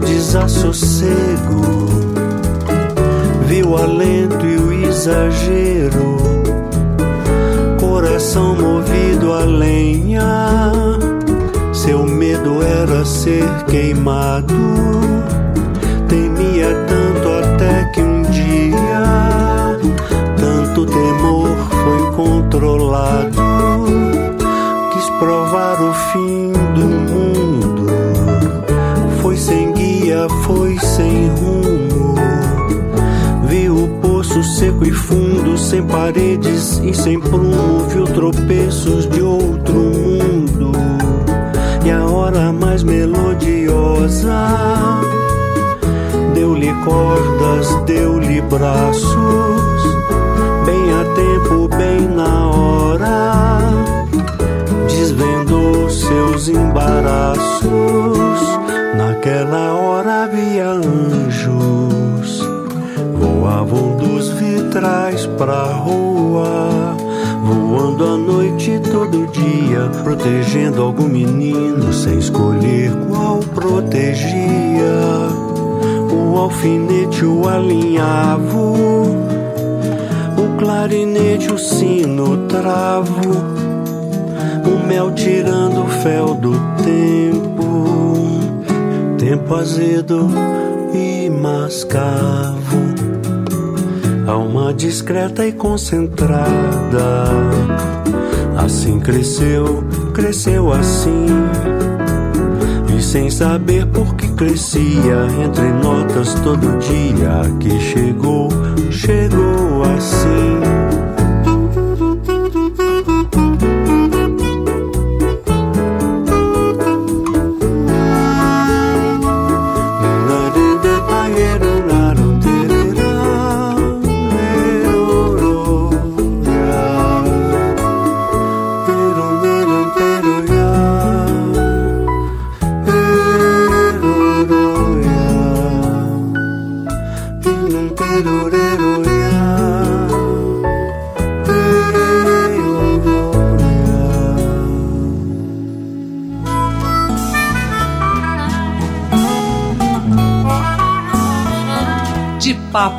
desassossego, 0.00 1.86
viu 3.46 3.70
o 3.70 3.76
alento 3.76 4.44
e 4.44 4.56
o 4.56 4.72
exagero, 4.88 6.16
coração 7.78 8.56
movido 8.56 9.32
a 9.32 9.44
lenha. 9.44 10.72
Seu 11.72 12.04
medo 12.04 12.60
era 12.62 13.04
ser 13.04 13.48
queimado, 13.68 14.54
temia 16.08 16.74
tanto 16.88 17.28
até 17.28 17.84
que 17.92 18.00
um 18.02 18.22
dia, 18.22 19.78
tanto 20.36 20.86
temor 20.86 21.56
foi 21.84 22.10
controlado. 22.16 23.42
Quis 24.92 25.08
provar 25.18 25.80
o 25.80 25.94
fim 25.94 26.41
foi 30.28 30.78
sem 30.78 31.28
rumo. 31.28 32.14
Viu 33.46 33.84
o 33.84 33.88
poço 34.00 34.42
seco 34.42 34.84
e 34.84 34.92
fundo, 34.92 35.56
sem 35.58 35.82
paredes 35.82 36.78
e 36.82 36.94
sem 36.94 37.20
prumo. 37.20 37.86
Viu 37.88 38.04
tropeços 38.04 39.08
de 39.08 39.22
outro 39.22 39.74
mundo. 39.74 40.72
E 41.84 41.90
a 41.90 42.04
hora 42.06 42.52
mais 42.52 42.82
melodiosa 42.82 44.46
deu-lhe 46.34 46.72
cordas, 46.84 47.74
deu-lhe 47.86 48.40
braços. 48.42 49.12
Bem 50.64 50.92
a 50.92 51.04
tempo, 51.14 51.68
bem 51.76 52.08
na 52.08 52.48
hora, 52.48 53.60
desvendou 54.86 55.90
seus 55.90 56.48
embaraços 56.48 58.22
Naquela 58.96 59.72
hora 59.72 59.91
havia 60.42 60.70
anjos, 60.72 62.40
voavam 63.14 63.96
dos 63.96 64.28
vitrais 64.30 65.26
pra 65.38 65.72
rua, 65.72 66.96
voando 67.44 68.04
à 68.04 68.16
noite 68.16 68.80
todo 68.90 69.26
dia, 69.28 69.88
protegendo 70.02 70.82
algum 70.82 71.06
menino 71.06 71.92
sem 71.92 72.18
escolher 72.18 72.90
qual 73.08 73.38
protegia. 73.54 74.32
O 76.12 76.36
alfinete, 76.38 77.24
o 77.24 77.48
alinhavo, 77.48 78.74
o 80.36 80.58
clarinete, 80.58 81.52
o 81.52 81.58
sino, 81.58 82.32
o 82.32 82.36
travo, 82.48 83.20
o 84.66 84.86
mel 84.86 85.12
tirando 85.12 85.84
o 85.84 85.88
fel 85.88 86.34
do 86.34 86.52
tempo 86.82 87.51
tempo 89.22 89.54
azedo 89.54 90.28
e 90.92 91.30
mascavo, 91.30 92.76
alma 94.26 94.74
discreta 94.74 95.46
e 95.46 95.52
concentrada. 95.52 96.50
Assim 98.56 98.98
cresceu, 98.98 99.84
cresceu 100.12 100.72
assim, 100.72 101.26
e 102.98 103.00
sem 103.00 103.30
saber 103.30 103.86
por 103.86 104.12
que 104.16 104.28
crescia, 104.32 105.28
entre 105.40 105.68
notas 105.68 106.34
todo 106.42 106.76
dia 106.80 107.42
que 107.60 107.78
chegou, 107.78 108.48
chegou 108.90 109.84
assim. 109.96 110.61